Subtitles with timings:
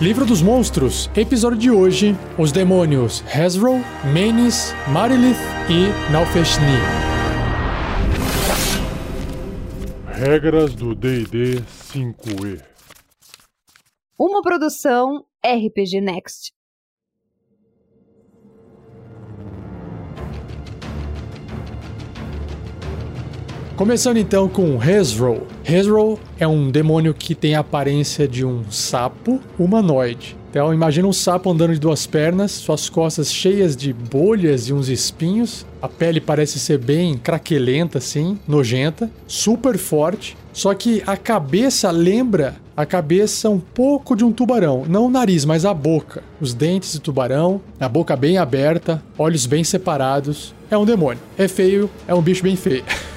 [0.00, 3.76] Livro dos Monstros, episódio de hoje: Os demônios Hezro,
[4.12, 5.38] Menes, Marilith
[5.70, 6.66] e Naufeshni.
[10.06, 11.62] Regras do D&D
[11.94, 12.62] 5e.
[14.18, 16.52] Uma produção RPG Next.
[23.76, 25.46] Começando então com Hezro.
[25.62, 30.34] Hezro é um demônio que tem a aparência de um sapo humanoide.
[30.48, 34.88] Então imagina um sapo andando de duas pernas, suas costas cheias de bolhas e uns
[34.88, 35.66] espinhos.
[35.82, 40.38] A pele parece ser bem craquelenta assim, nojenta, super forte.
[40.54, 45.44] Só que a cabeça lembra a cabeça um pouco de um tubarão, não o nariz,
[45.44, 46.22] mas a boca.
[46.40, 50.54] Os dentes de tubarão, a boca bem aberta, olhos bem separados.
[50.70, 51.20] É um demônio.
[51.36, 52.82] É feio, é um bicho bem feio.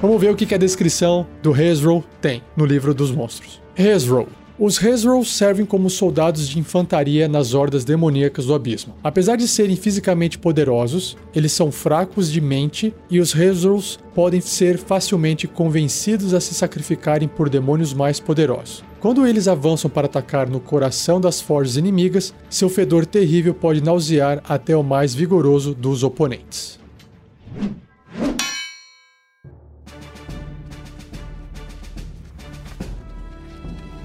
[0.00, 3.60] Vamos ver o que a descrição do Hezro tem no livro dos monstros.
[3.76, 4.28] Hezro.
[4.58, 8.94] Os Hezros servem como soldados de infantaria nas hordas demoníacas do abismo.
[9.04, 14.78] Apesar de serem fisicamente poderosos, eles são fracos de mente e os Hezros podem ser
[14.78, 18.82] facilmente convencidos a se sacrificarem por demônios mais poderosos.
[18.98, 24.42] Quando eles avançam para atacar no coração das forjas inimigas, seu fedor terrível pode nausear
[24.48, 26.80] até o mais vigoroso dos oponentes.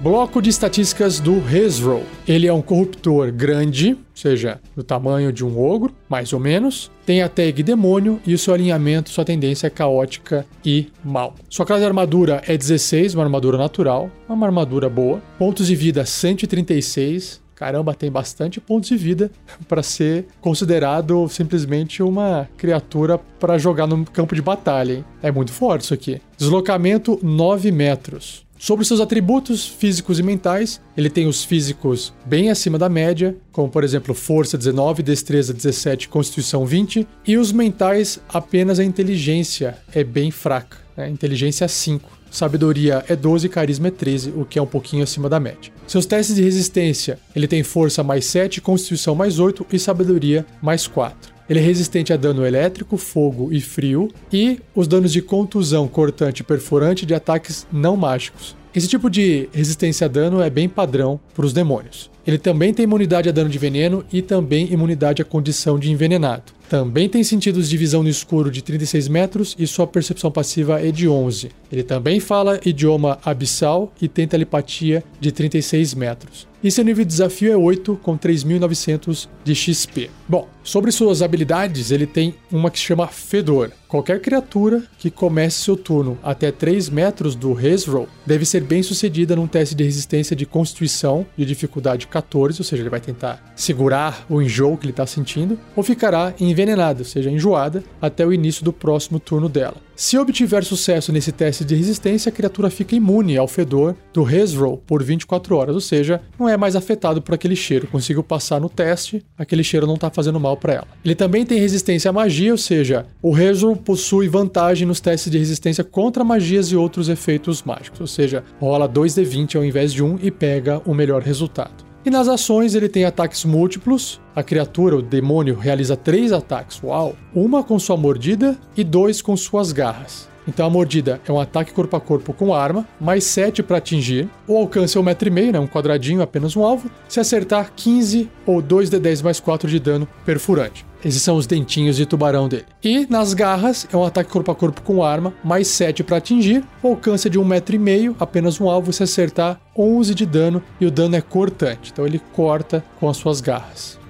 [0.02, 2.02] Bloco de estatísticas do Hezro.
[2.26, 6.90] Ele é um corruptor grande, ou seja, do tamanho de um ogro, mais ou menos.
[7.06, 11.36] Tem a tag demônio e o seu alinhamento, sua tendência é caótica e mal.
[11.48, 15.22] Sua classe de armadura é 16, uma armadura natural, uma armadura boa.
[15.38, 19.30] Pontos de vida 136, Caramba, tem bastante pontos de vida
[19.68, 24.94] para ser considerado simplesmente uma criatura para jogar no campo de batalha.
[24.94, 25.04] Hein?
[25.22, 26.20] É muito forte isso aqui.
[26.36, 28.44] Deslocamento 9 metros.
[28.62, 33.68] Sobre seus atributos físicos e mentais, ele tem os físicos bem acima da média, como
[33.68, 40.04] por exemplo força 19, destreza 17, constituição 20, e os mentais apenas a inteligência é
[40.04, 41.10] bem fraca, né?
[41.10, 42.08] inteligência 5.
[42.30, 45.72] Sabedoria é 12, carisma é 13, o que é um pouquinho acima da média.
[45.84, 50.86] Seus testes de resistência, ele tem força mais 7, constituição mais 8 e sabedoria mais
[50.86, 51.31] 4.
[51.48, 56.40] Ele é resistente a dano elétrico, fogo e frio, e os danos de contusão, cortante
[56.40, 58.56] e perfurante de ataques não mágicos.
[58.74, 62.10] Esse tipo de resistência a dano é bem padrão para os demônios.
[62.26, 66.52] Ele também tem imunidade a dano de veneno e também imunidade à condição de envenenado.
[66.70, 70.90] Também tem sentidos de visão no escuro de 36 metros e sua percepção passiva é
[70.90, 71.50] de 11.
[71.70, 76.48] Ele também fala idioma abissal e tem telepatia de 36 metros.
[76.62, 80.10] E seu nível de desafio é 8, com 3.900 de XP.
[80.28, 83.72] Bom, sobre suas habilidades, ele tem uma que se chama Fedor.
[83.88, 89.34] Qualquer criatura que comece seu turno até 3 metros do Hezro deve ser bem sucedida
[89.34, 94.24] num teste de resistência de constituição de dificuldade 14, ou seja, ele vai tentar segurar
[94.30, 98.64] o enjoo que ele está sentindo, ou ficará envenenada, ou seja, enjoada, até o início
[98.64, 99.76] do próximo turno dela.
[99.94, 104.78] Se obtiver sucesso nesse teste de resistência, a criatura fica imune ao fedor do Hezro
[104.86, 107.86] por 24 horas, ou seja, não é mais afetado por aquele cheiro.
[107.86, 110.88] Conseguiu passar no teste, aquele cheiro não está fazendo mal para ela.
[111.04, 115.38] Ele também tem resistência à magia, ou seja, o Hezro possui vantagem nos testes de
[115.38, 120.18] resistência contra magias e outros efeitos mágicos, ou seja, rola 2d20 ao invés de 1
[120.22, 121.91] e pega o melhor resultado.
[122.04, 124.20] E nas ações ele tem ataques múltiplos.
[124.34, 127.14] A criatura, o demônio, realiza três ataques, uau!
[127.34, 130.31] Uma com sua mordida e dois com suas garras.
[130.46, 134.28] Então a mordida é um ataque corpo a corpo com arma, mais 7 para atingir.
[134.46, 135.60] O alcance é um metro e meio, né?
[135.60, 136.90] um quadradinho, apenas um alvo.
[137.08, 140.84] Se acertar, 15 ou 2d10 mais 4 de dano perfurante.
[141.04, 142.66] Esses são os dentinhos de tubarão dele.
[142.82, 146.64] E nas garras é um ataque corpo a corpo com arma, mais 7 para atingir.
[146.82, 148.92] O alcance é de um metro e meio, apenas um alvo.
[148.92, 151.90] Se acertar, 11 de dano e o dano é cortante.
[151.92, 154.01] Então ele corta com as suas garras.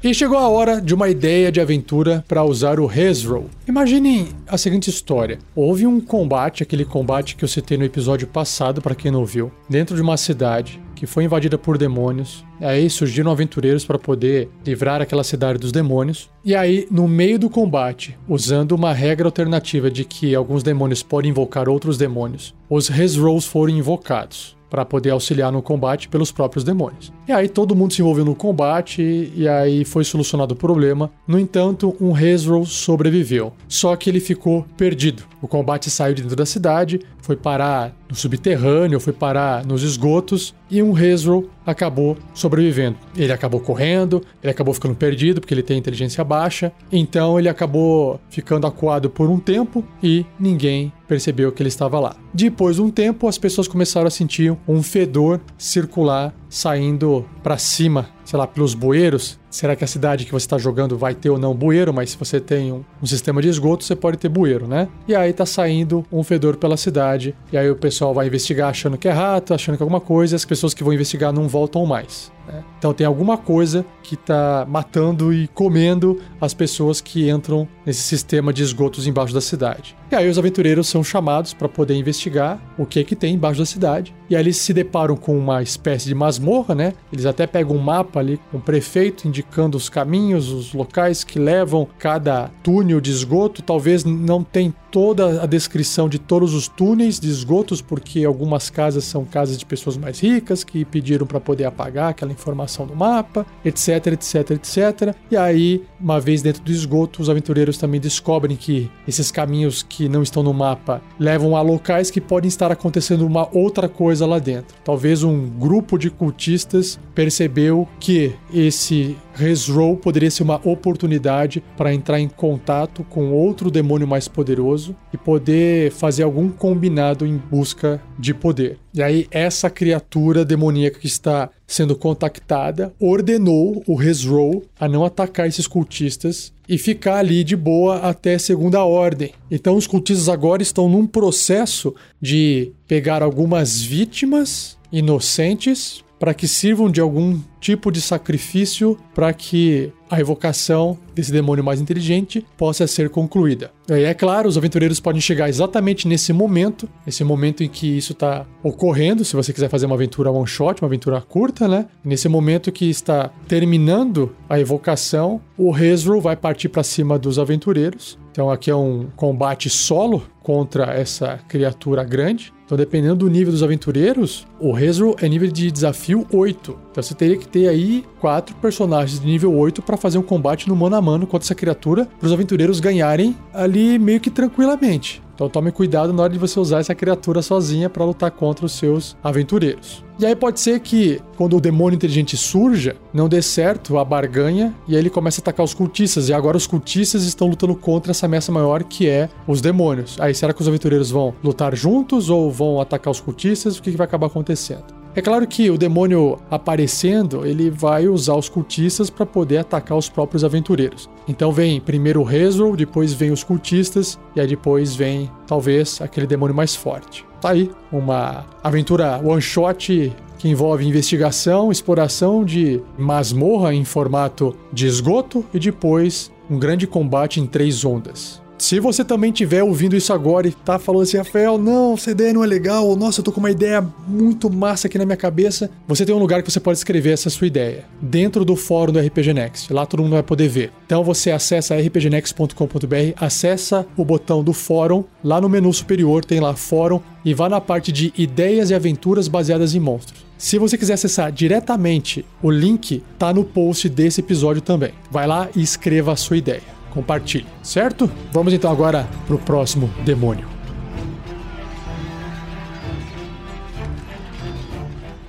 [0.00, 3.50] E chegou a hora de uma ideia de aventura para usar o Hezro.
[3.66, 8.80] Imaginem a seguinte história: houve um combate, aquele combate que eu citei no episódio passado,
[8.80, 12.44] para quem não viu, dentro de uma cidade que foi invadida por demônios.
[12.60, 16.30] Aí surgiram aventureiros para poder livrar aquela cidade dos demônios.
[16.44, 21.30] E aí, no meio do combate, usando uma regra alternativa de que alguns demônios podem
[21.30, 27.12] invocar outros demônios, os Hezros foram invocados para poder auxiliar no combate pelos próprios demônios.
[27.26, 31.10] E aí todo mundo se envolveu no combate e aí foi solucionado o problema.
[31.26, 35.24] No entanto, um Hezro sobreviveu, só que ele ficou perdido.
[35.40, 40.54] O combate saiu de dentro da cidade, foi parar no subterrâneo, foi parar nos esgotos
[40.70, 42.96] e um Hezro acabou sobrevivendo.
[43.16, 48.20] Ele acabou correndo, ele acabou ficando perdido porque ele tem inteligência baixa, então ele acabou
[48.30, 52.16] ficando acuado por um tempo e ninguém percebeu que ele estava lá.
[52.32, 58.08] Depois de um tempo, as pessoas começaram a sentir um fedor circular saindo para cima,
[58.24, 59.38] sei lá, pelos bueiros.
[59.50, 61.92] Será que a cidade que você está jogando vai ter ou não bueiro?
[61.92, 64.88] Mas se você tem um, um, sistema de esgoto, você pode ter bueiro, né?
[65.06, 67.34] E aí tá saindo um fedor pela cidade.
[67.52, 70.34] E aí o pessoal vai investigar achando que é rato, achando que é alguma coisa.
[70.34, 72.30] E as pessoas que vão investigar não voltam mais.
[72.48, 72.64] Né?
[72.78, 78.52] Então tem alguma coisa que está matando e comendo as pessoas que entram nesse sistema
[78.52, 79.94] de esgotos embaixo da cidade.
[80.10, 83.60] E aí os aventureiros são chamados para poder investigar o que é que tem embaixo
[83.60, 84.14] da cidade.
[84.30, 86.94] E aí eles se deparam com uma espécie de masmorra, né?
[87.12, 91.38] Eles até pegam um mapa ali com o prefeito indicando os caminhos, os locais que
[91.38, 93.60] levam cada túnel de esgoto.
[93.62, 99.04] Talvez não tem toda a descrição de todos os túneis de esgotos, porque algumas casas
[99.04, 103.44] são casas de pessoas mais ricas que pediram para poder apagar aquela informação do mapa,
[103.64, 105.14] etc, etc, etc.
[105.30, 110.08] E aí, uma vez dentro do esgoto, os aventureiros também descobrem que esses caminhos que
[110.08, 114.38] não estão no mapa levam a locais que podem estar acontecendo uma outra coisa lá
[114.38, 114.76] dentro.
[114.84, 122.18] Talvez um grupo de cultistas percebeu que esse Resroll poderia ser uma oportunidade para entrar
[122.18, 128.34] em contato com outro demônio mais poderoso e poder fazer algum combinado em busca de
[128.34, 128.78] poder.
[128.92, 135.46] E aí, essa criatura demoníaca que está sendo contactada ordenou o Resroll a não atacar
[135.46, 139.32] esses cultistas e ficar ali de boa até segunda ordem.
[139.48, 146.90] Então, os cultistas agora estão num processo de pegar algumas vítimas inocentes para que sirvam
[146.90, 153.10] de algum tipo de sacrifício para que a evocação desse demônio mais inteligente possa ser
[153.10, 153.70] concluída.
[153.88, 158.12] E é claro, os aventureiros podem chegar exatamente nesse momento, esse momento em que isso
[158.12, 161.86] está ocorrendo, se você quiser fazer uma aventura one shot, uma aventura curta, né?
[162.04, 168.18] Nesse momento que está terminando a evocação, o Hezro vai partir para cima dos aventureiros.
[168.38, 172.52] Então aqui é um combate solo contra essa criatura grande.
[172.64, 176.78] Então, dependendo do nível dos aventureiros, o Hezro é nível de desafio 8.
[176.92, 180.68] Então, você teria que ter aí quatro personagens de nível 8 para fazer um combate
[180.68, 185.20] no mano a mano contra essa criatura, para os aventureiros ganharem ali meio que tranquilamente.
[185.38, 188.72] Então tome cuidado na hora de você usar essa criatura sozinha para lutar contra os
[188.72, 190.04] seus aventureiros.
[190.18, 194.74] E aí pode ser que quando o demônio inteligente surja, não dê certo a barganha
[194.88, 196.28] e aí ele começa a atacar os cultistas.
[196.28, 200.16] E agora os cultistas estão lutando contra essa ameaça maior que é os demônios.
[200.18, 203.78] Aí será que os aventureiros vão lutar juntos ou vão atacar os cultistas?
[203.78, 204.97] O que, que vai acabar acontecendo?
[205.18, 210.08] É claro que o demônio aparecendo, ele vai usar os cultistas para poder atacar os
[210.08, 211.10] próprios aventureiros.
[211.26, 216.54] Então vem primeiro o depois vem os cultistas e aí depois vem talvez aquele demônio
[216.54, 217.26] mais forte.
[217.40, 224.86] Tá aí uma aventura one shot que envolve investigação, exploração de masmorra em formato de
[224.86, 228.40] esgoto e depois um grande combate em três ondas.
[228.58, 232.32] Se você também estiver ouvindo isso agora e tá falando assim, Rafael, não, essa ideia
[232.32, 235.16] não é legal, ou nossa, eu tô com uma ideia muito massa aqui na minha
[235.16, 238.92] cabeça, você tem um lugar que você pode escrever essa sua ideia, dentro do fórum
[238.92, 239.72] do RPG Next.
[239.72, 240.72] Lá todo mundo vai poder ver.
[240.84, 246.54] Então você acessa rpgnext.com.br, acessa o botão do fórum, lá no menu superior tem lá
[246.54, 250.26] fórum e vá na parte de ideias e aventuras baseadas em monstros.
[250.36, 254.92] Se você quiser acessar diretamente, o link tá no post desse episódio também.
[255.10, 258.10] Vai lá e escreva a sua ideia compartilhe, certo?
[258.32, 260.48] Vamos então agora para o próximo demônio.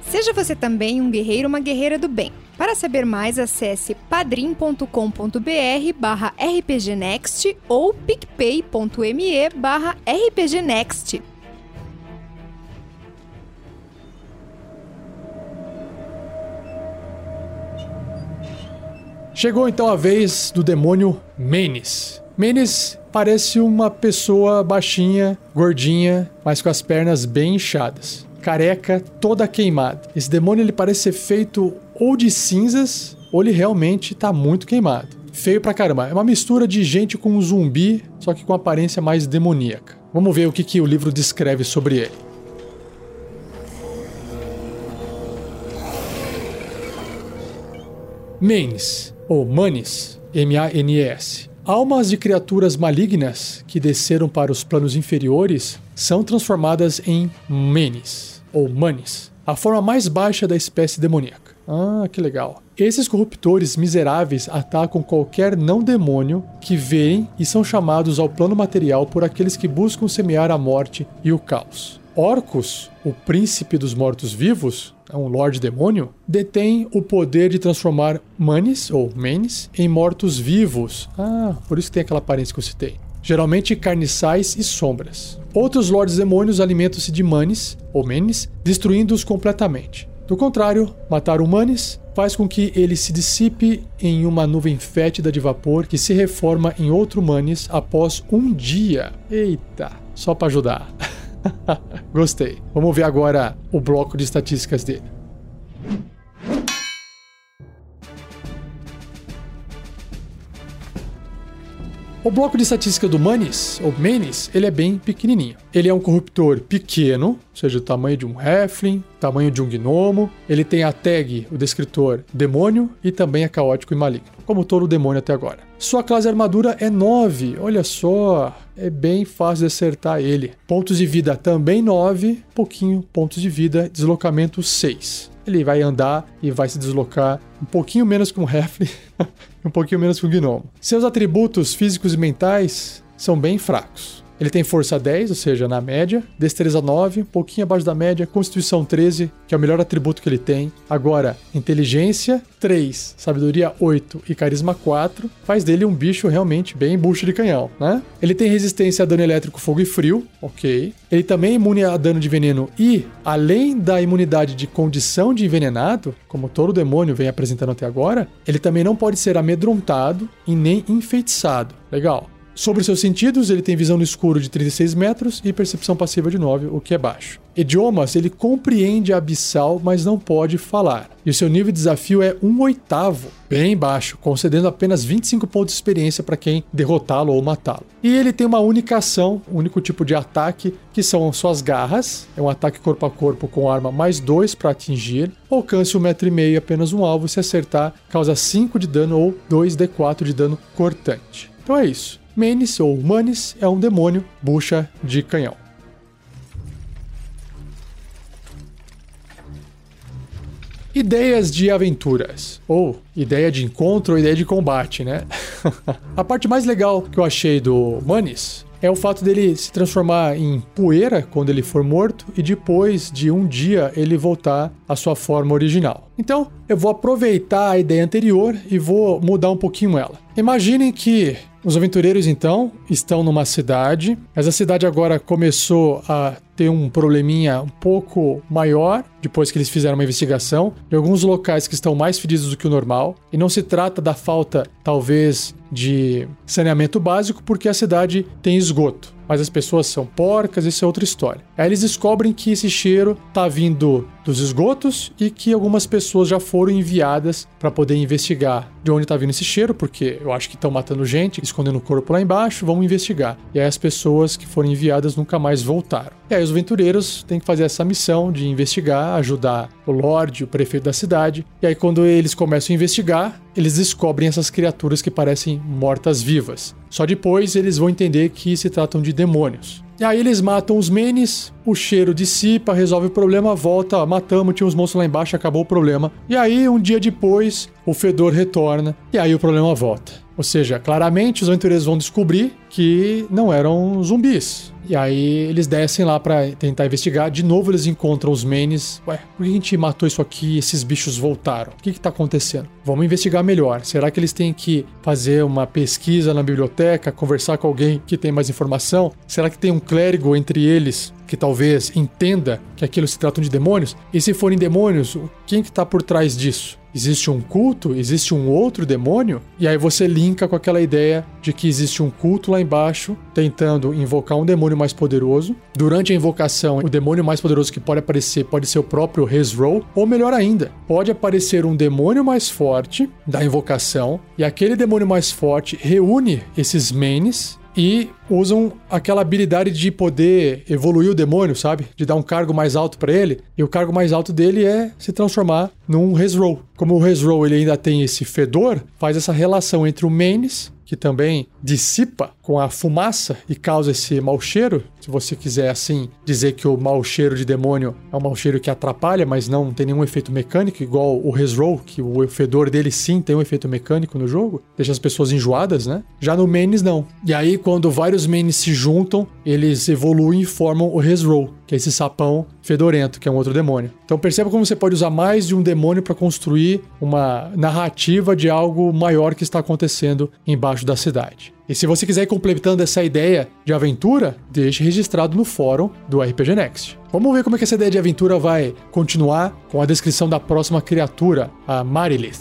[0.01, 2.31] Seja você também um guerreiro ou uma guerreira do bem.
[2.57, 4.85] Para saber mais, acesse padrim.com.br
[5.97, 11.21] barra rpgnext ou picpay.me barra rpgnext.
[19.39, 22.21] Chegou então a vez do demônio Menes.
[22.37, 28.27] Menes parece uma pessoa baixinha, gordinha, mas com as pernas bem inchadas.
[28.41, 30.01] Careca, toda queimada.
[30.13, 35.07] Esse demônio ele parece ser feito ou de cinzas, ou ele realmente tá muito queimado.
[35.31, 36.09] Feio pra caramba.
[36.09, 39.95] É uma mistura de gente com um zumbi, só que com aparência mais demoníaca.
[40.13, 42.11] Vamos ver o que, que o livro descreve sobre ele.
[48.41, 51.47] Manes ou Manes, M-A-N-E-S.
[51.63, 58.67] Almas de criaturas malignas que desceram para os planos inferiores são transformadas em Menes, ou
[58.67, 61.53] Manes, a forma mais baixa da espécie demoníaca.
[61.67, 62.63] Ah, que legal.
[62.75, 69.05] Esses corruptores miseráveis atacam qualquer não demônio que veem e são chamados ao plano material
[69.05, 71.99] por aqueles que buscam semear a morte e o caos.
[72.15, 78.91] Orcus, o príncipe dos mortos-vivos, é um Lorde Demônio, detém o poder de transformar manes,
[78.91, 81.09] ou manes, em mortos-vivos.
[81.17, 82.95] Ah, por isso que tem aquela aparência que eu citei.
[83.21, 85.39] Geralmente carniçais e sombras.
[85.53, 90.07] Outros Lordes Demônios alimentam-se de manes, ou manes, destruindo-os completamente.
[90.27, 95.39] Do contrário, matar humanos faz com que ele se dissipe em uma nuvem fétida de
[95.39, 99.11] vapor que se reforma em outro manes após um dia.
[99.31, 100.93] Eita, só para ajudar.
[102.13, 102.61] Gostei.
[102.73, 105.03] Vamos ver agora o bloco de estatísticas dele.
[112.21, 115.55] O bloco de estatística do Manis, ou Manis, ele é bem pequenininho.
[115.73, 119.69] Ele é um corruptor pequeno, ou seja, o tamanho de um Heflin, tamanho de um
[119.69, 120.29] gnomo.
[120.49, 124.85] Ele tem a tag, o descritor demônio e também é caótico e maligno, como todo
[124.85, 125.59] demônio até agora.
[125.77, 130.51] Sua classe armadura é 9, olha só, é bem fácil de acertar ele.
[130.67, 136.51] Pontos de vida também 9, pouquinho pontos de vida, deslocamento 6 ele vai andar e
[136.51, 138.45] vai se deslocar um pouquinho menos que um
[139.63, 140.65] Um pouquinho menos que um Gnomo.
[140.79, 144.18] Seus atributos físicos e mentais são bem fracos.
[144.39, 148.25] Ele tem força 10, ou seja, na média, destreza 9, um pouquinho abaixo da média,
[148.25, 150.71] constituição 13, que é o melhor atributo que ele tem.
[150.89, 157.25] Agora, inteligência 3, sabedoria 8 e carisma 4 faz dele um bicho realmente bem bucho
[157.25, 158.01] de canhão, né?
[158.21, 160.93] Ele tem resistência a dano elétrico, fogo e frio, ok.
[161.11, 165.45] Ele também é imune a dano de veneno e, além da imunidade de condição de
[165.45, 170.55] envenenado, como todo demônio vem apresentando até agora, ele também não pode ser amedrontado e
[170.55, 171.75] nem enfeitiçado.
[171.91, 172.29] Legal.
[172.59, 176.37] Sobre seus sentidos, ele tem visão no escuro de 36 metros e percepção passiva de
[176.37, 177.39] 9, o que é baixo.
[177.55, 181.09] Idiomas, ele compreende abissal, mas não pode falar.
[181.25, 185.73] E o seu nível de desafio é um oitavo, bem baixo, concedendo apenas 25 pontos
[185.73, 187.85] de experiência para quem derrotá-lo ou matá-lo.
[188.03, 192.27] E ele tem uma única ação, um único tipo de ataque, que são suas garras.
[192.35, 195.31] É um ataque corpo a corpo com arma mais 2 para atingir.
[195.49, 197.25] Alcance um metro e meio apenas um alvo.
[197.29, 201.49] Se acertar, causa 5 de dano ou 2d4 de dano cortante.
[201.63, 202.19] Então é isso.
[202.39, 205.57] Manis ou Manis é um demônio bucha de canhão.
[210.95, 215.25] Ideias de aventuras, ou ideia de encontro ou ideia de combate, né?
[216.15, 220.37] a parte mais legal que eu achei do Manis é o fato dele se transformar
[220.37, 225.15] em poeira quando ele for morto e depois de um dia ele voltar à sua
[225.15, 226.09] forma original.
[226.17, 230.17] Então, eu vou aproveitar a ideia anterior e vou mudar um pouquinho ela.
[230.37, 236.69] Imaginem que os aventureiros então estão numa cidade, mas a cidade agora começou a ter
[236.69, 241.73] um probleminha um pouco maior depois que eles fizeram uma investigação de alguns locais que
[241.73, 243.15] estão mais fedidos do que o normal.
[243.31, 249.13] E não se trata da falta, talvez, de saneamento básico, porque a cidade tem esgoto.
[249.27, 251.43] Mas as pessoas são porcas, isso é outra história.
[251.55, 256.39] Aí eles descobrem que esse cheiro tá vindo dos esgotos e que algumas pessoas já
[256.39, 260.55] foram enviadas para poder investigar de onde tá vindo esse cheiro, porque eu acho que
[260.55, 263.37] estão matando gente, escondendo o corpo lá embaixo, vamos investigar.
[263.53, 266.11] E aí as pessoas que foram enviadas nunca mais voltaram.
[266.29, 270.47] E aí os aventureiros têm que fazer essa missão de investigar, ajudar o Lorde, o
[270.47, 271.45] prefeito da cidade.
[271.61, 276.73] E aí quando eles começam a investigar, eles descobrem essas criaturas que parecem mortas-vivas.
[276.89, 279.83] Só depois eles vão entender que se tratam de demônios.
[279.99, 284.67] E aí eles matam os menes, o cheiro dissipa, resolve o problema, volta, matamos, tinha
[284.67, 286.11] uns monstros lá embaixo, acabou o problema.
[286.27, 290.29] E aí, um dia depois, o fedor retorna e aí o problema volta.
[290.39, 294.71] Ou seja, claramente os aventureiros vão descobrir que não eram zumbis.
[294.87, 297.29] E aí eles descem lá para tentar investigar.
[297.29, 299.01] De novo eles encontram os Manes.
[299.05, 301.73] Ué, por que a gente matou isso aqui e esses bichos voltaram?
[301.73, 302.69] O que que tá acontecendo?
[302.85, 303.83] Vamos investigar melhor.
[303.83, 308.31] Será que eles têm que fazer uma pesquisa na biblioteca, conversar com alguém que tem
[308.31, 309.11] mais informação?
[309.27, 313.49] Será que tem um clérigo entre eles que talvez entenda que aquilo se trata de
[313.49, 313.95] demônios?
[314.11, 316.79] E se forem demônios, quem que tá por trás disso?
[316.93, 317.93] Existe um culto?
[317.93, 319.39] Existe um outro demônio?
[319.59, 323.93] E aí você linka com aquela ideia de que existe um culto lá embaixo tentando
[323.93, 325.55] invocar um demônio mais poderoso.
[325.75, 329.85] Durante a invocação, o demônio mais poderoso que pode aparecer pode ser o próprio Hezro,
[329.93, 335.29] ou melhor ainda, pode aparecer um demônio mais forte da invocação e aquele demônio mais
[335.29, 341.87] forte reúne esses manes e usam aquela habilidade de poder evoluir o demônio, sabe?
[341.95, 343.39] De dar um cargo mais alto para ele.
[343.57, 346.59] E o cargo mais alto dele é se transformar num Hezro.
[346.75, 350.97] Como o Hezro ele ainda tem esse fedor, faz essa relação entre o Manes que
[350.97, 354.83] também dissipa com a fumaça e causa esse mau cheiro.
[354.99, 358.59] Se você quiser, assim, dizer que o mau cheiro de demônio é um mau cheiro
[358.59, 362.89] que atrapalha, mas não tem nenhum efeito mecânico, igual o Resroll, que o fedor dele
[362.89, 366.03] sim tem um efeito mecânico no jogo, deixa as pessoas enjoadas, né?
[366.19, 367.05] Já no Manes, não.
[367.23, 371.77] E aí, quando vários Manes se juntam, eles evoluem e formam o Resroll, que é
[371.77, 373.91] esse sapão fedorento, que é um outro demônio.
[374.05, 378.49] Então perceba como você pode usar mais de um demônio para construir uma narrativa de
[378.49, 381.53] algo maior que está acontecendo embaixo da cidade.
[381.69, 386.19] E se você quiser ir completando essa ideia de aventura, deixe registrado no fórum do
[386.19, 386.97] RPG Next.
[387.11, 390.39] Vamos ver como é que essa ideia de aventura vai continuar com a descrição da
[390.39, 392.39] próxima criatura, a Marilith.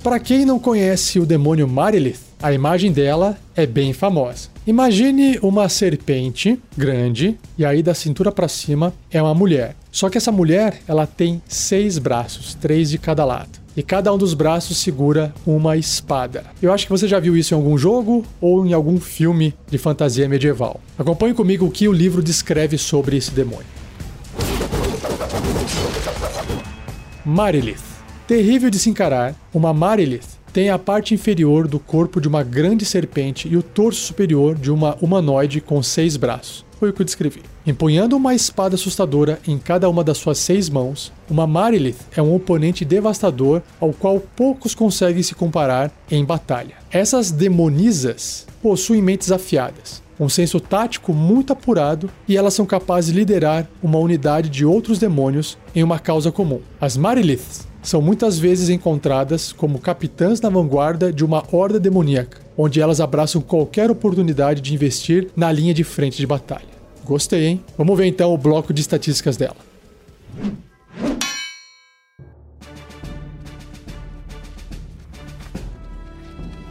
[0.00, 4.50] Para quem não conhece o demônio Marilith, a imagem dela é bem famosa.
[4.66, 9.74] Imagine uma serpente grande e aí da cintura para cima é uma mulher.
[9.90, 13.48] Só que essa mulher ela tem seis braços, três de cada lado.
[13.74, 16.44] E cada um dos braços segura uma espada.
[16.60, 19.78] Eu acho que você já viu isso em algum jogo ou em algum filme de
[19.78, 20.82] fantasia medieval.
[20.98, 23.64] Acompanhe comigo o que o livro descreve sobre esse demônio.
[27.24, 27.94] Marilith
[28.26, 32.84] Terrível de se encarar, uma Marilith tem a parte inferior do corpo de uma grande
[32.84, 36.64] serpente e o torso superior de uma humanoide com seis braços.
[36.78, 37.42] Foi o que eu descrevi.
[37.66, 42.32] Empunhando uma espada assustadora em cada uma das suas seis mãos, uma Marilith é um
[42.32, 46.76] oponente devastador ao qual poucos conseguem se comparar em batalha.
[46.88, 53.18] Essas demonisas possuem mentes afiadas, um senso tático muito apurado e elas são capazes de
[53.18, 56.60] liderar uma unidade de outros demônios em uma causa comum.
[56.80, 62.80] As Mariliths são muitas vezes encontradas como capitãs na vanguarda de uma horda demoníaca, onde
[62.80, 66.74] elas abraçam qualquer oportunidade de investir na linha de frente de batalha.
[67.04, 67.60] Gostei, hein?
[67.76, 69.56] Vamos ver então o bloco de estatísticas dela.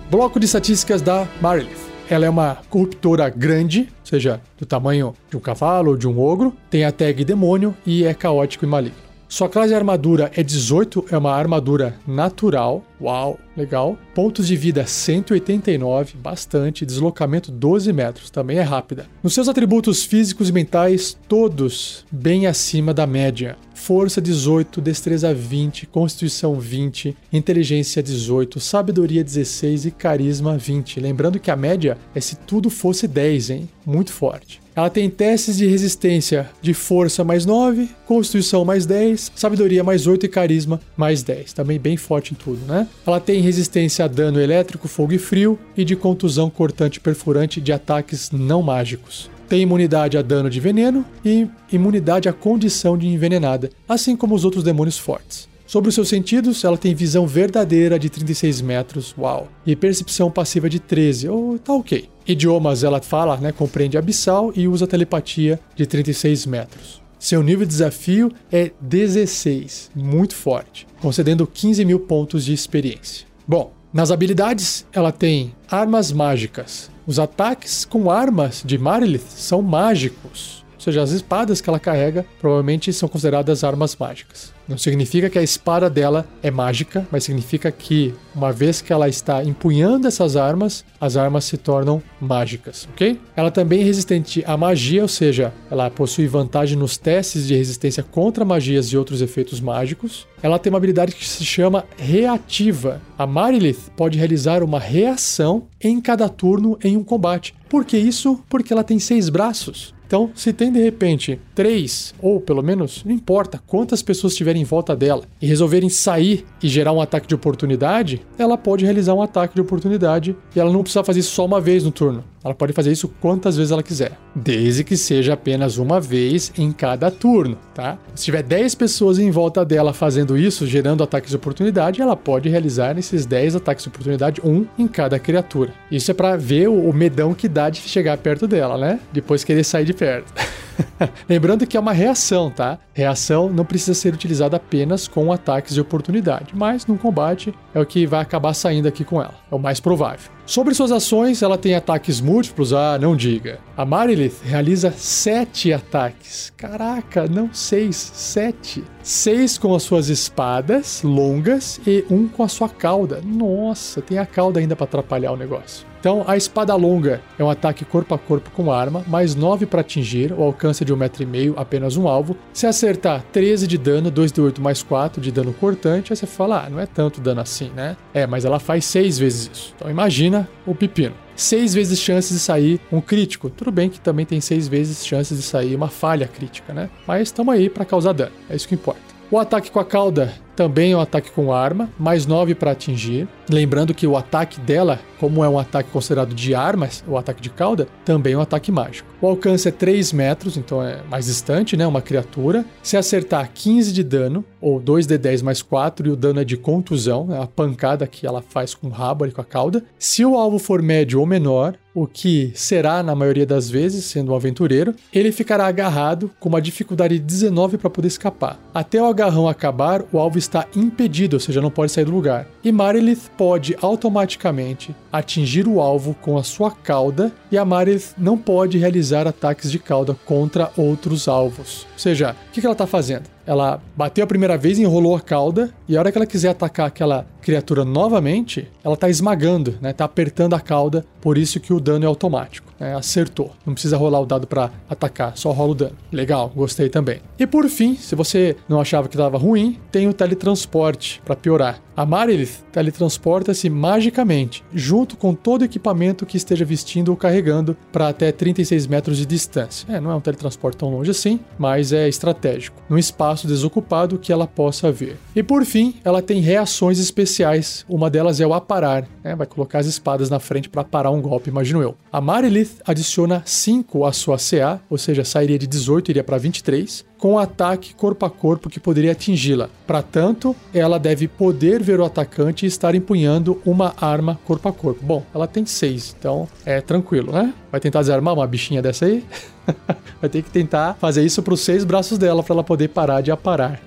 [0.10, 1.84] Bloco de estatísticas da Marilith.
[2.10, 6.20] Ela é uma corruptora grande, ou seja, do tamanho de um cavalo ou de um
[6.20, 9.03] ogro, tem a tag demônio e é caótico e maligno.
[9.34, 12.86] Sua classe de armadura é 18, é uma armadura natural.
[13.02, 13.98] Uau, legal.
[14.14, 16.86] Pontos de vida 189, bastante.
[16.86, 19.08] Deslocamento 12 metros, também é rápida.
[19.24, 23.58] Nos seus atributos físicos e mentais, todos bem acima da média.
[23.74, 31.00] Força 18, destreza 20, constituição 20, inteligência 18, sabedoria 16 e carisma 20.
[31.00, 33.70] Lembrando que a média é se tudo fosse 10, hein?
[33.84, 34.63] Muito forte.
[34.76, 40.26] Ela tem testes de resistência de força mais 9, constituição mais 10, sabedoria mais 8
[40.26, 41.54] e carisma mais 10.
[41.54, 42.88] Também bem forte em tudo, né?
[43.06, 47.72] Ela tem resistência a dano elétrico, fogo e frio e de contusão cortante perfurante de
[47.72, 49.30] ataques não mágicos.
[49.48, 54.44] Tem imunidade a dano de veneno e imunidade à condição de envenenada, assim como os
[54.44, 55.53] outros demônios fortes.
[55.66, 60.70] Sobre os seus sentidos, ela tem visão verdadeira de 36 metros, uau, e percepção passiva
[60.70, 62.10] de 13, ou oh, tá ok.
[62.28, 67.02] Idiomas ela fala, né, compreende abissal e usa telepatia de 36 metros.
[67.18, 73.26] Seu nível de desafio é 16, muito forte, concedendo 15 mil pontos de experiência.
[73.48, 76.92] Bom, nas habilidades ela tem armas mágicas.
[77.08, 82.26] Os ataques com armas de Marilith são mágicos, ou seja, as espadas que ela carrega
[82.42, 84.53] provavelmente são consideradas armas mágicas.
[84.68, 89.08] Não significa que a espada dela é mágica, mas significa que uma vez que ela
[89.08, 93.20] está empunhando essas armas, as armas se tornam mágicas, ok?
[93.36, 98.04] Ela também é resistente à magia, ou seja, ela possui vantagem nos testes de resistência
[98.04, 100.28] contra magias e outros efeitos mágicos.
[100.42, 103.02] Ela tem uma habilidade que se chama reativa.
[103.18, 107.54] A Marilith pode realizar uma reação em cada turno em um combate.
[107.70, 108.44] Por que isso?
[108.50, 109.94] Porque ela tem seis braços.
[110.14, 114.66] Então, se tem de repente três, ou pelo menos, não importa quantas pessoas estiverem em
[114.66, 119.22] volta dela e resolverem sair e gerar um ataque de oportunidade, ela pode realizar um
[119.22, 122.24] ataque de oportunidade e ela não precisa fazer isso só uma vez no turno.
[122.44, 126.72] Ela pode fazer isso quantas vezes ela quiser, desde que seja apenas uma vez em
[126.72, 127.98] cada turno, tá?
[128.14, 132.50] Se tiver 10 pessoas em volta dela fazendo isso, gerando ataques de oportunidade, ela pode
[132.50, 135.74] realizar esses 10 ataques de oportunidade, um em cada criatura.
[135.90, 139.00] Isso é para ver o medão que dá de chegar perto dela, né?
[139.14, 140.34] Depois querer sair de perto.
[141.30, 142.80] Lembrando que é uma reação, tá?
[142.94, 147.86] Reação não precisa ser utilizada apenas com ataques de oportunidade, mas num combate é o
[147.86, 149.36] que vai acabar saindo aqui com ela.
[149.52, 150.32] É o mais provável.
[150.46, 152.74] Sobre suas ações, ela tem ataques múltiplos?
[152.74, 153.60] Ah, não diga.
[153.78, 156.52] A Marilith realiza sete ataques.
[156.58, 158.84] Caraca, não seis, sete.
[159.02, 163.22] Seis com as suas espadas longas e um com a sua cauda.
[163.24, 165.93] Nossa, tem a cauda ainda para atrapalhar o negócio.
[166.04, 169.80] Então, a espada longa é um ataque corpo a corpo com arma, mais 9 para
[169.80, 172.36] atingir, o alcance de 1,5m, apenas um alvo.
[172.52, 176.70] Se acertar, 13 de dano, 2d8 mais 4 de dano cortante, aí você fala, ah,
[176.70, 177.96] não é tanto dano assim, né?
[178.14, 179.74] É, mas ela faz 6 vezes isso.
[179.78, 183.50] Então imagina o pepino seis vezes chances de sair um crítico.
[183.50, 186.90] Tudo bem que também tem seis vezes chances de sair uma falha crítica, né?
[187.08, 189.02] Mas estamos aí para causar dano, é isso que importa.
[189.32, 193.28] O ataque com a cauda também é um ataque com arma, mais 9 para atingir.
[193.50, 197.50] Lembrando que o ataque dela, como é um ataque considerado de armas, o ataque de
[197.50, 199.08] cauda, também é um ataque mágico.
[199.22, 201.86] O alcance é 3 metros, então é mais distante, né?
[201.88, 202.66] Uma criatura.
[202.82, 207.34] Se acertar 15 de dano, ou 2d10 mais 4, e o dano é de contusão,
[207.34, 209.84] é a pancada que ela faz com o rabo e com a cauda.
[209.98, 214.32] Se o alvo for médio ou menor, o que será na maioria das vezes, sendo
[214.32, 218.60] um aventureiro, ele ficará agarrado com uma dificuldade de 19 para poder escapar.
[218.74, 222.48] Até o agarrão acabar, o alvo está impedido, ou seja, não pode sair do lugar.
[222.64, 228.38] E Marilith pode automaticamente atingir o alvo com a sua cauda e a Marilith não
[228.38, 231.88] pode realizar ataques de cauda contra outros alvos.
[231.94, 233.33] Ou seja, o que ela está fazendo?
[233.46, 236.88] Ela bateu a primeira vez, enrolou a cauda, e a hora que ela quiser atacar
[236.88, 239.92] aquela criatura novamente, ela tá esmagando, né?
[239.92, 242.72] Tá apertando a cauda, por isso que o dano é automático.
[242.80, 242.96] Né?
[242.96, 243.52] Acertou.
[243.66, 245.98] Não precisa rolar o dado para atacar, só rola o dano.
[246.12, 247.20] Legal, gostei também.
[247.38, 251.82] E por fim, se você não achava que estava ruim, tem o teletransporte para piorar.
[251.96, 258.10] A Marilith teletransporta-se magicamente, junto com todo o equipamento que esteja vestindo ou carregando para
[258.10, 259.86] até 36 metros de distância.
[259.94, 264.34] É, não é um teletransporte tão longe assim, mas é estratégico, num espaço desocupado que
[264.34, 265.18] ela possa ver.
[265.36, 267.86] E por fim, ela tem reações especiais.
[267.88, 269.36] Uma delas é o aparar, né?
[269.36, 271.96] vai colocar as espadas na frente para parar um golpe, imagino eu.
[272.12, 276.40] A Marilith adiciona 5 à sua CA, ou seja, sairia de 18 e iria para
[276.40, 279.70] 23 com ataque corpo a corpo que poderia atingi-la.
[279.88, 284.74] Para tanto, ela deve poder ver o atacante e estar empunhando uma arma corpo a
[284.74, 285.00] corpo.
[285.02, 287.54] Bom, ela tem seis, então é tranquilo, né?
[287.72, 289.24] Vai tentar desarmar uma bichinha dessa aí?
[290.20, 293.22] Vai ter que tentar fazer isso para os seis braços dela para ela poder parar
[293.22, 293.80] de aparar.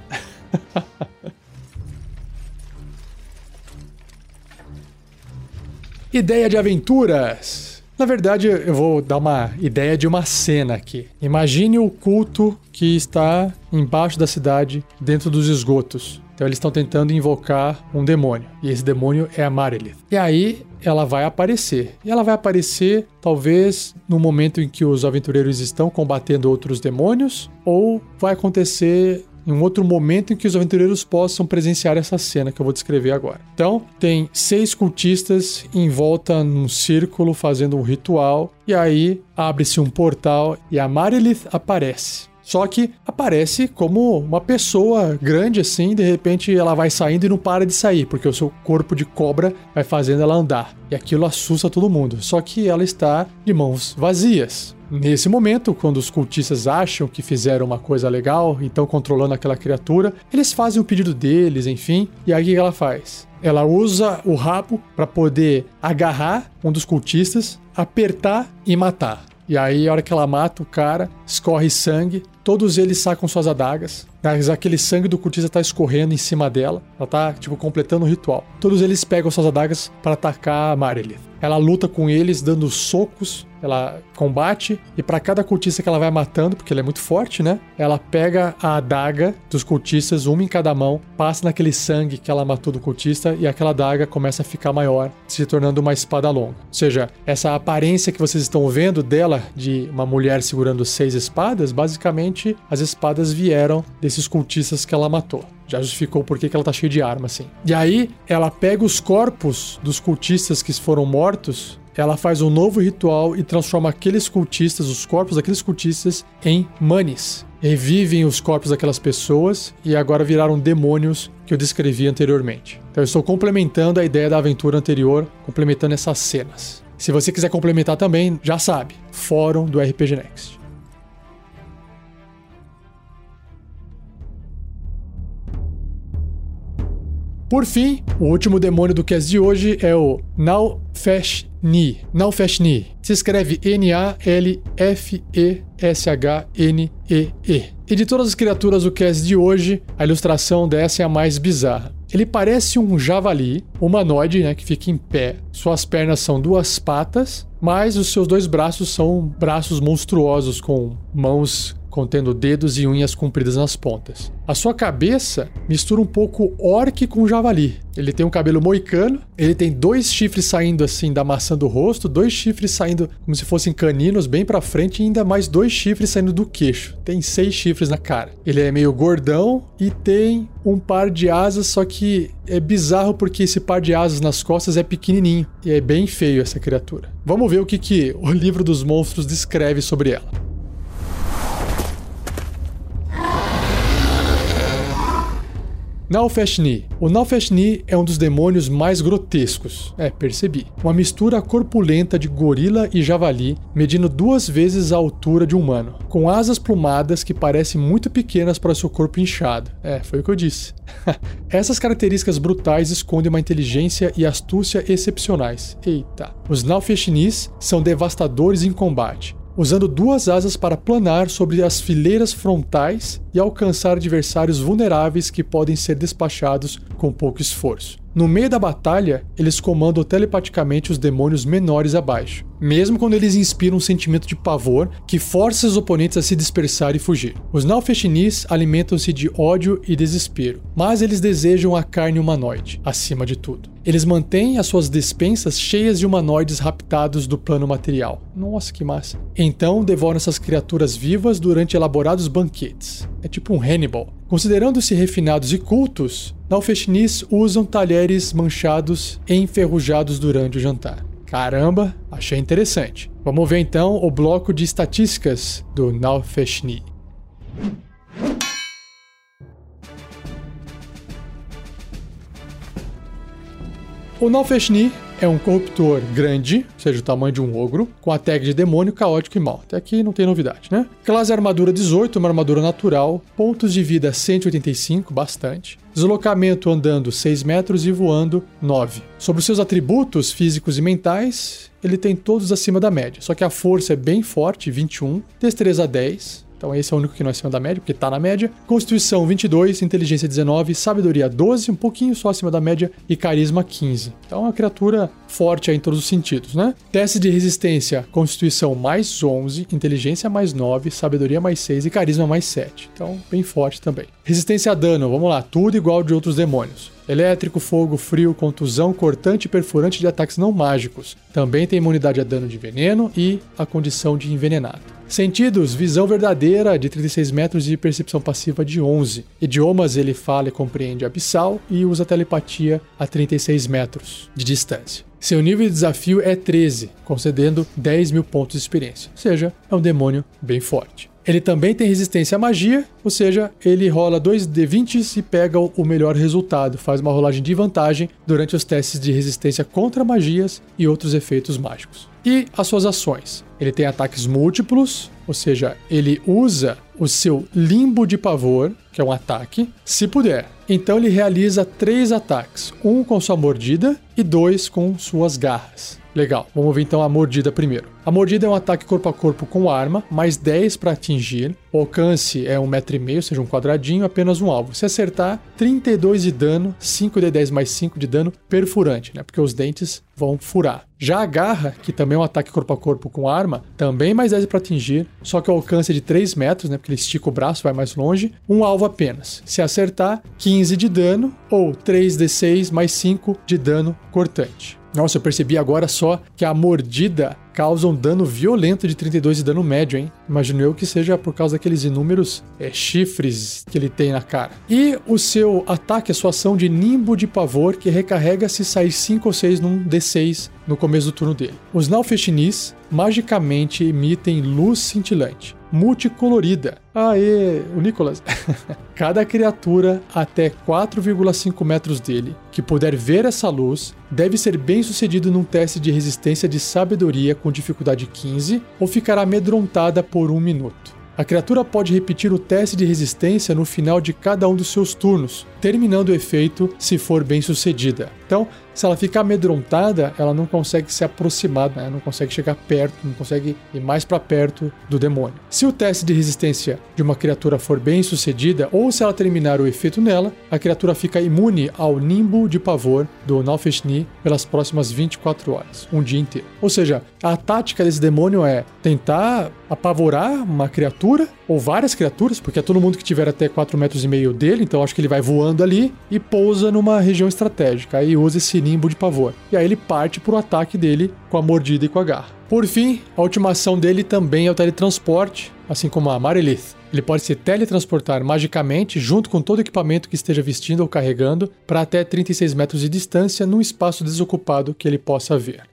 [6.10, 7.75] Ideia de aventuras.
[7.98, 11.06] Na verdade, eu vou dar uma ideia de uma cena aqui.
[11.20, 16.20] Imagine o culto que está embaixo da cidade, dentro dos esgotos.
[16.34, 18.46] Então eles estão tentando invocar um demônio.
[18.62, 19.96] E esse demônio é a Marilith.
[20.10, 21.94] E aí ela vai aparecer.
[22.04, 27.50] E ela vai aparecer talvez no momento em que os aventureiros estão combatendo outros demônios,
[27.64, 32.50] ou vai acontecer em um outro momento em que os aventureiros possam presenciar essa cena
[32.50, 33.40] que eu vou descrever agora.
[33.54, 39.88] Então, tem seis cultistas em volta num círculo fazendo um ritual, e aí abre-se um
[39.88, 42.28] portal e a Marilith aparece.
[42.46, 47.36] Só que aparece como uma pessoa grande assim, de repente ela vai saindo e não
[47.36, 50.72] para de sair, porque o seu corpo de cobra vai fazendo ela andar.
[50.88, 52.22] E aquilo assusta todo mundo.
[52.22, 54.75] Só que ela está de mãos vazias.
[54.90, 59.56] Nesse momento, quando os cultistas acham que fizeram uma coisa legal e estão controlando aquela
[59.56, 62.08] criatura, eles fazem o pedido deles, enfim.
[62.26, 63.26] E aí o que ela faz?
[63.42, 69.24] Ela usa o rabo para poder agarrar um dos cultistas, apertar e matar.
[69.48, 73.46] E aí, a hora que ela mata o cara, escorre sangue, todos eles sacam suas
[73.46, 74.06] adagas.
[74.22, 76.82] Mas aquele sangue do cultista tá escorrendo em cima dela.
[76.98, 78.44] Ela tá, tipo, completando o ritual.
[78.60, 81.20] Todos eles pegam suas adagas para atacar a Marilith.
[81.40, 86.10] Ela luta com eles, dando socos ela combate e para cada cultista que ela vai
[86.10, 87.58] matando, porque ela é muito forte, né?
[87.76, 92.44] Ela pega a adaga dos cultistas, uma em cada mão, passa naquele sangue que ela
[92.44, 96.54] matou do cultista e aquela adaga começa a ficar maior, se tornando uma espada longa.
[96.68, 101.72] Ou seja, essa aparência que vocês estão vendo dela de uma mulher segurando seis espadas,
[101.72, 106.72] basicamente as espadas vieram desses cultistas que ela matou já justificou por que ela tá
[106.72, 107.46] cheia de arma, assim.
[107.64, 112.80] E aí, ela pega os corpos dos cultistas que foram mortos ela faz um novo
[112.80, 117.46] ritual e transforma aqueles cultistas, os corpos daqueles cultistas, em manes.
[117.60, 122.80] Revivem os corpos daquelas pessoas e agora viraram demônios que eu descrevi anteriormente.
[122.90, 126.82] Então eu estou complementando a ideia da aventura anterior, complementando essas cenas.
[126.98, 130.55] Se você quiser complementar também, já sabe, fórum do RPG Next.
[137.48, 142.00] Por fim, o último demônio do cast de hoje é o Naufeshni.
[142.12, 142.88] Naufeshni.
[143.00, 144.50] Se escreve N-A-L-F-E-S-H-N-E-E.
[147.44, 147.64] -E.
[147.88, 151.38] e de todas as criaturas do cast de hoje, a ilustração dessa é a mais
[151.38, 151.94] bizarra.
[152.12, 155.36] Ele parece um javali, humanoide, né, que fica em pé.
[155.52, 161.76] Suas pernas são duas patas, mas os seus dois braços são braços monstruosos com mãos
[161.96, 164.30] contendo dedos e unhas compridas nas pontas.
[164.46, 167.80] A sua cabeça mistura um pouco orc com javali.
[167.96, 172.06] Ele tem um cabelo moicano, ele tem dois chifres saindo assim da maçã do rosto,
[172.06, 176.10] dois chifres saindo como se fossem caninos bem para frente e ainda mais dois chifres
[176.10, 176.98] saindo do queixo.
[177.02, 178.32] Tem seis chifres na cara.
[178.44, 183.44] Ele é meio gordão e tem um par de asas, só que é bizarro porque
[183.44, 187.08] esse par de asas nas costas é pequenininho e é bem feio essa criatura.
[187.24, 190.55] Vamos ver o que, que o livro dos monstros descreve sobre ela.
[196.08, 196.86] Nalfeshni.
[197.00, 199.92] O Nalfeshni é um dos demônios mais grotescos.
[199.98, 200.64] É, percebi.
[200.82, 205.98] Uma mistura corpulenta de gorila e javali, medindo duas vezes a altura de um humano,
[206.08, 209.72] com asas plumadas que parecem muito pequenas para seu corpo inchado.
[209.82, 210.72] É, foi o que eu disse.
[211.50, 215.76] Essas características brutais escondem uma inteligência e astúcia excepcionais.
[215.84, 216.30] Eita.
[216.48, 223.20] Os Nalfeshnis são devastadores em combate usando duas asas para planar sobre as fileiras frontais
[223.32, 228.05] e alcançar adversários vulneráveis que podem ser despachados com pouco esforço.
[228.16, 233.76] No meio da batalha, eles comandam telepaticamente os demônios menores abaixo, mesmo quando eles inspiram
[233.76, 237.34] um sentimento de pavor que força os oponentes a se dispersar e fugir.
[237.52, 243.36] Os Nalfeshinis alimentam-se de ódio e desespero, mas eles desejam a carne humanoide, acima de
[243.36, 243.68] tudo.
[243.84, 248.22] Eles mantêm as suas despensas cheias de humanoides raptados do plano material.
[248.34, 249.18] Nossa, que massa.
[249.36, 253.06] Então devoram essas criaturas vivas durante elaborados banquetes.
[253.22, 254.08] É tipo um Hannibal.
[254.26, 261.04] Considerando-se refinados e cultos, Nalfeshnis usam talheres manchados e enferrujados durante o jantar.
[261.26, 263.10] Caramba, achei interessante.
[263.24, 266.84] Vamos ver então o bloco de estatísticas do Nalfeshni.
[274.20, 278.44] O Nalfeshni é um corruptor grande, seja, o tamanho de um ogro, com a tag
[278.44, 279.62] de demônio, caótico e mal.
[279.64, 280.86] Até aqui não tem novidade, né?
[281.04, 283.22] Classe armadura 18, uma armadura natural.
[283.36, 285.78] Pontos de vida 185, bastante.
[285.94, 289.02] Deslocamento andando 6 metros e voando 9.
[289.18, 293.22] Sobre os seus atributos físicos e mentais, ele tem todos acima da média.
[293.22, 295.22] Só que a força é bem forte, 21.
[295.40, 296.45] Destreza 10.
[296.56, 298.50] Então esse é o único que não é acima da média, porque tá na média.
[298.66, 304.12] Constituição 22, inteligência 19, sabedoria 12, um pouquinho só acima da média e carisma 15.
[304.26, 306.74] Então é uma criatura forte em todos os sentidos, né?
[306.90, 312.44] Teste de resistência, constituição mais 11, inteligência mais 9, sabedoria mais 6 e carisma mais
[312.44, 312.90] 7.
[312.92, 314.06] Então bem forte também.
[314.24, 316.95] Resistência a dano, vamos lá, tudo igual de outros demônios.
[317.08, 321.16] Elétrico, fogo, frio, contusão, cortante e perfurante de ataques não mágicos.
[321.32, 324.96] Também tem imunidade a dano de veneno e a condição de envenenado.
[325.08, 329.24] Sentidos, visão verdadeira de 36 metros e percepção passiva de 11.
[329.40, 335.04] Idiomas, ele fala e compreende abissal e usa telepatia a 36 metros de distância.
[335.20, 339.10] Seu nível de desafio é 13, concedendo 10 mil pontos de experiência.
[339.12, 341.08] Ou seja, é um demônio bem forte.
[341.26, 345.84] Ele também tem resistência à magia, ou seja, ele rola 2 D20 e pega o
[345.84, 350.86] melhor resultado, faz uma rolagem de vantagem durante os testes de resistência contra magias e
[350.86, 352.08] outros efeitos mágicos.
[352.24, 353.44] E as suas ações.
[353.60, 359.04] Ele tem ataques múltiplos, ou seja, ele usa o seu limbo de pavor, que é
[359.04, 360.48] um ataque, se puder.
[360.68, 365.98] Então ele realiza três ataques: um com sua mordida e dois com suas garras.
[366.16, 367.90] Legal, vamos ver então a mordida primeiro.
[368.02, 371.54] A mordida é um ataque corpo a corpo com arma, mais 10 para atingir.
[371.70, 374.74] O alcance é um metro e meio, ou seja, um quadradinho, apenas um alvo.
[374.74, 379.22] Se acertar, 32 de dano, 5 de 10 mais 5 de dano perfurante, né?
[379.22, 380.86] Porque os dentes vão furar.
[380.98, 384.30] Já a garra, que também é um ataque corpo a corpo com arma, também mais
[384.30, 386.78] 10 para atingir, só que o alcance é de 3 metros, né?
[386.78, 388.32] Porque ele estica o braço, vai mais longe.
[388.48, 389.42] Um alvo apenas.
[389.44, 394.78] Se acertar, 15 de dano ou 3d6 mais 5 de dano cortante.
[394.96, 399.44] Nossa, eu percebi agora só que a mordida causa um dano violento de 32 de
[399.44, 400.10] dano médio, hein?
[400.28, 404.52] Imagino eu que seja por causa daqueles inúmeros é, chifres que ele tem na cara.
[404.68, 408.92] E o seu ataque, a sua ação de nimbo de pavor, que recarrega se sair
[408.92, 411.54] 5 ou 6 num D6 no começo do turno dele.
[411.72, 416.78] Os Nalfeshinis magicamente emitem luz cintilante multicolorida.
[416.94, 418.22] Aê, o Nicolas.
[418.94, 425.30] Cada criatura até 4,5 metros dele que puder ver essa luz deve ser bem sucedido
[425.30, 430.96] num teste de resistência de sabedoria com dificuldade 15 ou ficará amedrontada por um minuto.
[431.14, 434.94] A criatura pode repetir o teste de resistência no final de cada um dos seus
[434.94, 438.10] turnos, terminando o efeito se for bem sucedida.
[438.26, 441.88] Então, se ela ficar amedrontada, ela não consegue se aproximar, né?
[441.90, 445.34] não consegue chegar perto, não consegue ir mais para perto do demônio.
[445.48, 449.60] Se o teste de resistência de uma criatura for bem sucedida, ou se ela terminar
[449.60, 454.90] o efeito nela, a criatura fica imune ao nimbo de pavor do Nalfeshni pelas próximas
[454.90, 456.46] 24 horas, um dia inteiro.
[456.60, 462.58] Ou seja, a tática desse demônio é tentar apavorar uma criatura ou várias criaturas, porque
[462.58, 465.08] é todo mundo que tiver até 4 metros e meio dele, então acho que ele
[465.08, 467.98] vai voando ali e pousa numa região estratégica.
[467.98, 469.32] Aí usa esse nimbo de pavor.
[469.52, 472.36] E aí ele parte pro ataque dele com a mordida e com a garra.
[472.48, 476.76] Por fim, a última ação dele também é o teletransporte, assim como a Marilith.
[476.92, 481.50] Ele pode se teletransportar magicamente junto com todo o equipamento que esteja vestindo ou carregando
[481.66, 485.64] para até 36 metros de distância num espaço desocupado que ele possa ver.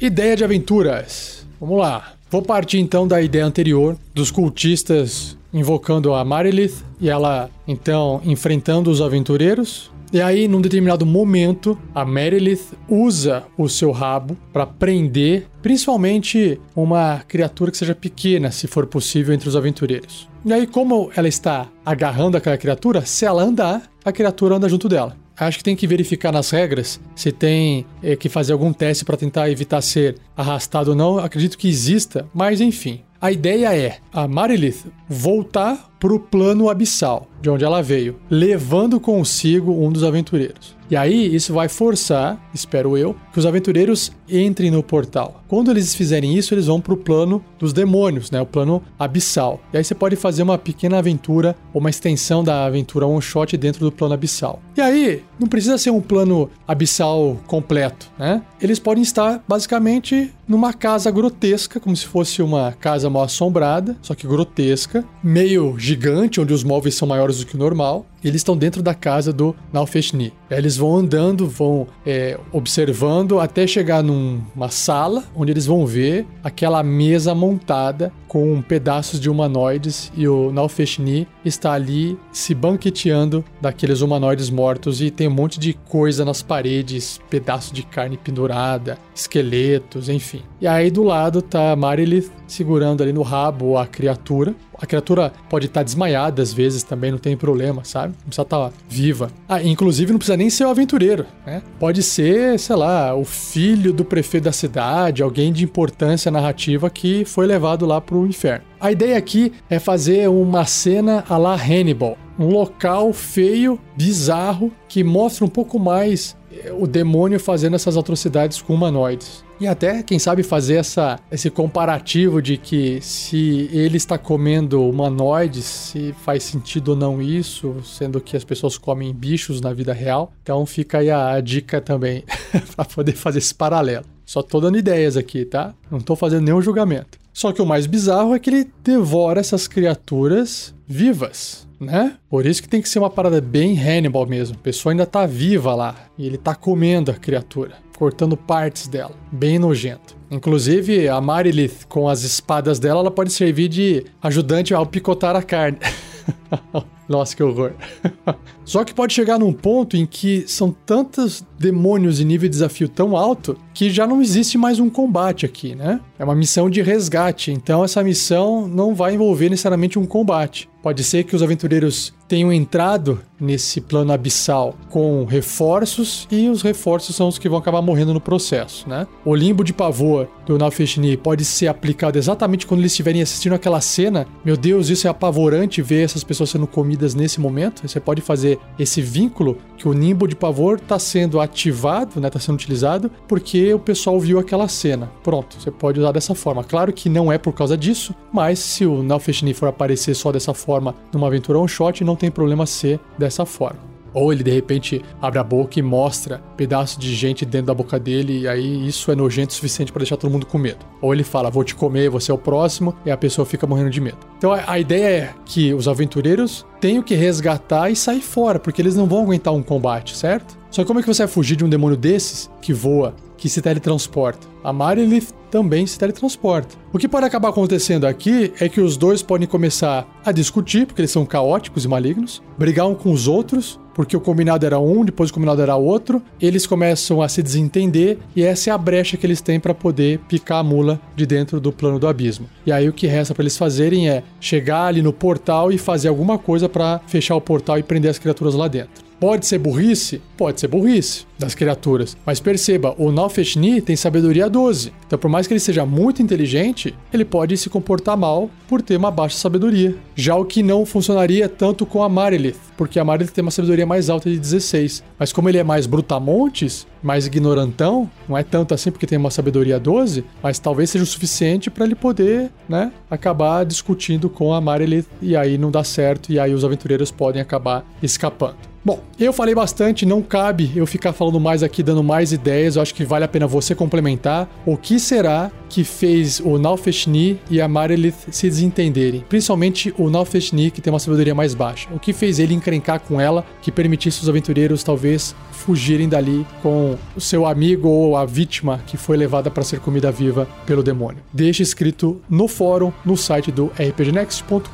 [0.00, 1.46] Ideia de aventuras.
[1.60, 2.14] Vamos lá.
[2.30, 8.90] Vou partir então da ideia anterior dos cultistas invocando a Marilith e ela então enfrentando
[8.90, 9.90] os aventureiros.
[10.12, 17.22] E aí, num determinado momento, a Merilith usa o seu rabo para prender principalmente uma
[17.26, 20.28] criatura que seja pequena, se for possível, entre os aventureiros.
[20.44, 24.86] E aí, como ela está agarrando aquela criatura, se ela andar, a criatura anda junto
[24.86, 25.16] dela.
[25.34, 29.16] Acho que tem que verificar nas regras se tem é, que fazer algum teste para
[29.16, 31.18] tentar evitar ser arrastado ou não.
[31.18, 33.00] Acredito que exista, mas enfim.
[33.20, 38.98] A ideia é a Marilith voltar para o plano abissal, de onde ela veio, levando
[38.98, 40.74] consigo um dos aventureiros.
[40.90, 45.42] E aí isso vai forçar, espero eu, que os aventureiros entrem no portal.
[45.48, 48.42] Quando eles fizerem isso, eles vão para o plano dos demônios, né?
[48.42, 49.60] O plano abissal.
[49.72, 53.56] E aí você pode fazer uma pequena aventura ou uma extensão da aventura one shot
[53.56, 54.60] dentro do plano abissal.
[54.76, 58.42] E aí não precisa ser um plano abissal completo, né?
[58.60, 64.14] Eles podem estar basicamente numa casa grotesca, como se fosse uma casa mal assombrada, só
[64.14, 68.06] que grotesca, meio gigante, onde os móveis são maiores do que o normal.
[68.22, 70.32] Eles estão dentro da casa do Naufeshni.
[70.50, 76.82] Eles vão andando, vão é, observando até chegar numa sala onde eles vão ver aquela
[76.82, 84.48] mesa montada com pedaços de humanoides e o Naufeshni está ali se banqueteando daqueles humanoides
[84.48, 90.40] mortos e tem um monte de coisa nas paredes, pedaço de carne pendurada, esqueletos, enfim.
[90.62, 94.54] E aí do lado tá Marilith segurando ali no rabo a criatura.
[94.78, 98.11] A criatura pode estar tá desmaiada às vezes também, não tem problema, sabe?
[98.12, 99.30] Não precisa estar tá viva.
[99.48, 101.62] Ah, inclusive não precisa nem ser o aventureiro, né?
[101.78, 107.24] Pode ser, sei lá, o filho do prefeito da cidade, alguém de importância narrativa que
[107.24, 108.64] foi levado lá pro inferno.
[108.80, 112.18] A ideia aqui é fazer uma cena a la Hannibal.
[112.38, 116.36] Um local feio, bizarro, que mostra um pouco mais
[116.78, 119.44] o demônio fazendo essas atrocidades com humanoides.
[119.60, 125.64] E até, quem sabe, fazer essa, esse comparativo de que se ele está comendo humanoides,
[125.64, 130.32] se faz sentido ou não isso, sendo que as pessoas comem bichos na vida real.
[130.42, 132.24] Então fica aí a, a dica também
[132.74, 134.04] para poder fazer esse paralelo.
[134.24, 135.74] Só tô dando ideias aqui, tá?
[135.90, 137.21] Não tô fazendo nenhum julgamento.
[137.32, 142.16] Só que o mais bizarro é que ele devora essas criaturas vivas, né?
[142.28, 144.56] Por isso que tem que ser uma parada bem Hannibal mesmo.
[144.56, 149.14] A pessoa ainda tá viva lá e ele tá comendo a criatura cortando partes dela.
[149.30, 150.16] Bem nojento.
[150.28, 155.42] Inclusive, a Marilith, com as espadas dela, ela pode servir de ajudante ao picotar a
[155.42, 155.78] carne.
[157.12, 157.72] Nossa, que horror.
[158.64, 162.88] Só que pode chegar num ponto em que são tantos demônios em nível de desafio
[162.88, 166.00] tão alto que já não existe mais um combate aqui, né?
[166.18, 170.70] É uma missão de resgate, então essa missão não vai envolver necessariamente um combate.
[170.82, 177.14] Pode ser que os aventureiros tenham entrado nesse plano abissal com reforços e os reforços
[177.14, 179.06] são os que vão acabar morrendo no processo, né?
[179.24, 183.80] O limbo de pavor do Nalfeshni pode ser aplicado exatamente quando eles estiverem assistindo aquela
[183.80, 184.26] cena.
[184.44, 187.86] Meu Deus, isso é apavorante ver essas pessoas sendo comidas nesse momento.
[187.86, 192.28] Você pode fazer esse vínculo que o nimbo de pavor está sendo ativado, né?
[192.28, 195.10] Está sendo utilizado porque o pessoal viu aquela cena.
[195.22, 196.64] Pronto, você pode usar dessa forma.
[196.64, 200.54] Claro que não é por causa disso, mas se o Nalfeshni for aparecer só dessa
[200.54, 203.91] forma numa aventura one shot, não tem problema ser dessa forma.
[204.14, 207.98] Ou ele de repente abre a boca e mostra pedaço de gente dentro da boca
[207.98, 210.84] dele, e aí isso é nojento o suficiente para deixar todo mundo com medo.
[211.00, 213.90] Ou ele fala, vou te comer, você é o próximo, e a pessoa fica morrendo
[213.90, 214.18] de medo.
[214.38, 218.82] Então a, a ideia é que os aventureiros tenham que resgatar e sair fora, porque
[218.82, 220.61] eles não vão aguentar um combate, certo?
[220.72, 223.46] Só que como é que você vai fugir de um demônio desses que voa, que
[223.46, 224.48] se teletransporta?
[224.64, 226.76] A Marilith também se teletransporta.
[226.90, 231.02] O que pode acabar acontecendo aqui é que os dois podem começar a discutir, porque
[231.02, 235.04] eles são caóticos e malignos, brigar um com os outros, porque o combinado era um,
[235.04, 239.18] depois o combinado era outro, eles começam a se desentender e essa é a brecha
[239.18, 242.48] que eles têm para poder picar a mula de dentro do plano do abismo.
[242.64, 246.08] E aí o que resta para eles fazerem é chegar ali no portal e fazer
[246.08, 249.11] alguma coisa para fechar o portal e prender as criaturas lá dentro.
[249.22, 250.20] Pode ser burrice?
[250.36, 252.16] Pode ser burrice das criaturas.
[252.26, 254.92] Mas perceba, o Nalfeshni tem sabedoria 12.
[255.06, 258.96] Então, por mais que ele seja muito inteligente, ele pode se comportar mal por ter
[258.96, 259.94] uma baixa sabedoria.
[260.16, 263.86] Já o que não funcionaria tanto com a Marilith, porque a Marilith tem uma sabedoria
[263.86, 265.04] mais alta de 16.
[265.16, 269.30] Mas como ele é mais brutamontes, mais ignorantão, não é tanto assim porque tem uma
[269.30, 274.60] sabedoria 12, mas talvez seja o suficiente para ele poder, né, acabar discutindo com a
[274.60, 278.71] Marilith e aí não dá certo e aí os aventureiros podem acabar escapando.
[278.84, 282.74] Bom, eu falei bastante, não cabe eu ficar falando mais aqui, dando mais ideias.
[282.74, 284.48] Eu acho que vale a pena você complementar.
[284.66, 289.24] O que será que fez o Nalfeshni e a Marilith se desentenderem?
[289.28, 291.88] Principalmente o Nalfeshni, que tem uma sabedoria mais baixa.
[291.94, 296.96] O que fez ele encrencar com ela, que permitisse os aventureiros talvez fugirem dali com
[297.14, 301.22] o seu amigo ou a vítima que foi levada para ser comida viva pelo demônio.
[301.32, 304.72] Deixe escrito no fórum, no site do rpgnext.com.br,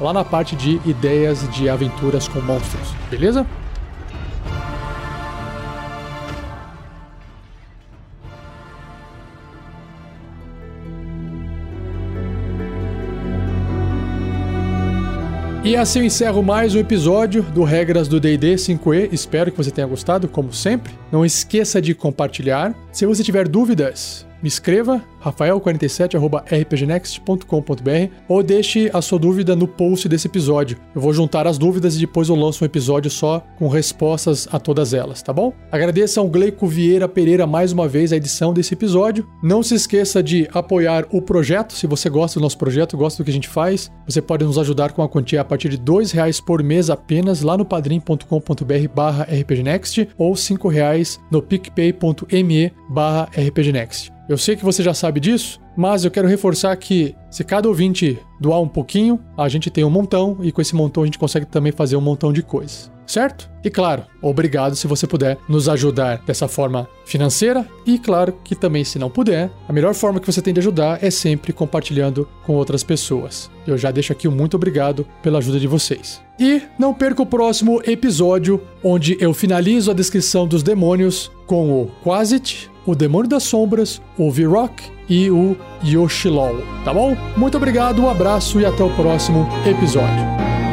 [0.00, 3.46] lá na parte de ideias de aventuras com monstros, beleza?
[15.64, 19.10] E assim eu encerro mais um episódio do Regras do D&D 5e.
[19.12, 20.92] Espero que você tenha gostado, como sempre.
[21.10, 22.74] Não esqueça de compartilhar.
[22.90, 30.26] Se você tiver dúvidas, me escreva rafael47@rpgnext.com.br ou deixe a sua dúvida no post desse
[30.26, 30.76] episódio.
[30.94, 34.58] Eu vou juntar as dúvidas e depois eu lanço um episódio só com respostas a
[34.58, 35.52] todas elas, tá bom?
[35.70, 39.26] Agradeço ao Gleico Vieira Pereira mais uma vez a edição desse episódio.
[39.42, 41.72] Não se esqueça de apoiar o projeto.
[41.72, 44.58] Se você gosta do nosso projeto, gosta do que a gente faz, você pode nos
[44.58, 48.88] ajudar com a quantia a partir de R$ reais por mês apenas lá no padrim.com.br
[48.94, 54.12] barra rpgnext ou R$ reais no picpay.me barra rpgnext.
[54.28, 58.18] Eu sei que você já sabe disso, mas eu quero reforçar que se cada ouvinte
[58.40, 61.44] doar um pouquinho, a gente tem um montão e com esse montão a gente consegue
[61.44, 62.90] também fazer um montão de coisas.
[63.04, 63.50] Certo?
[63.62, 68.84] E claro, obrigado se você puder nos ajudar dessa forma financeira e claro que também
[68.84, 72.54] se não puder, a melhor forma que você tem de ajudar é sempre compartilhando com
[72.54, 73.50] outras pessoas.
[73.66, 76.22] Eu já deixo aqui um muito obrigado pela ajuda de vocês.
[76.40, 81.90] E não perca o próximo episódio onde eu finalizo a descrição dos demônios com o
[82.02, 87.16] Quasit, o Demônio das Sombras, o V-Rock e o Yoshilol, tá bom?
[87.36, 90.71] Muito obrigado, um abraço e até o próximo episódio.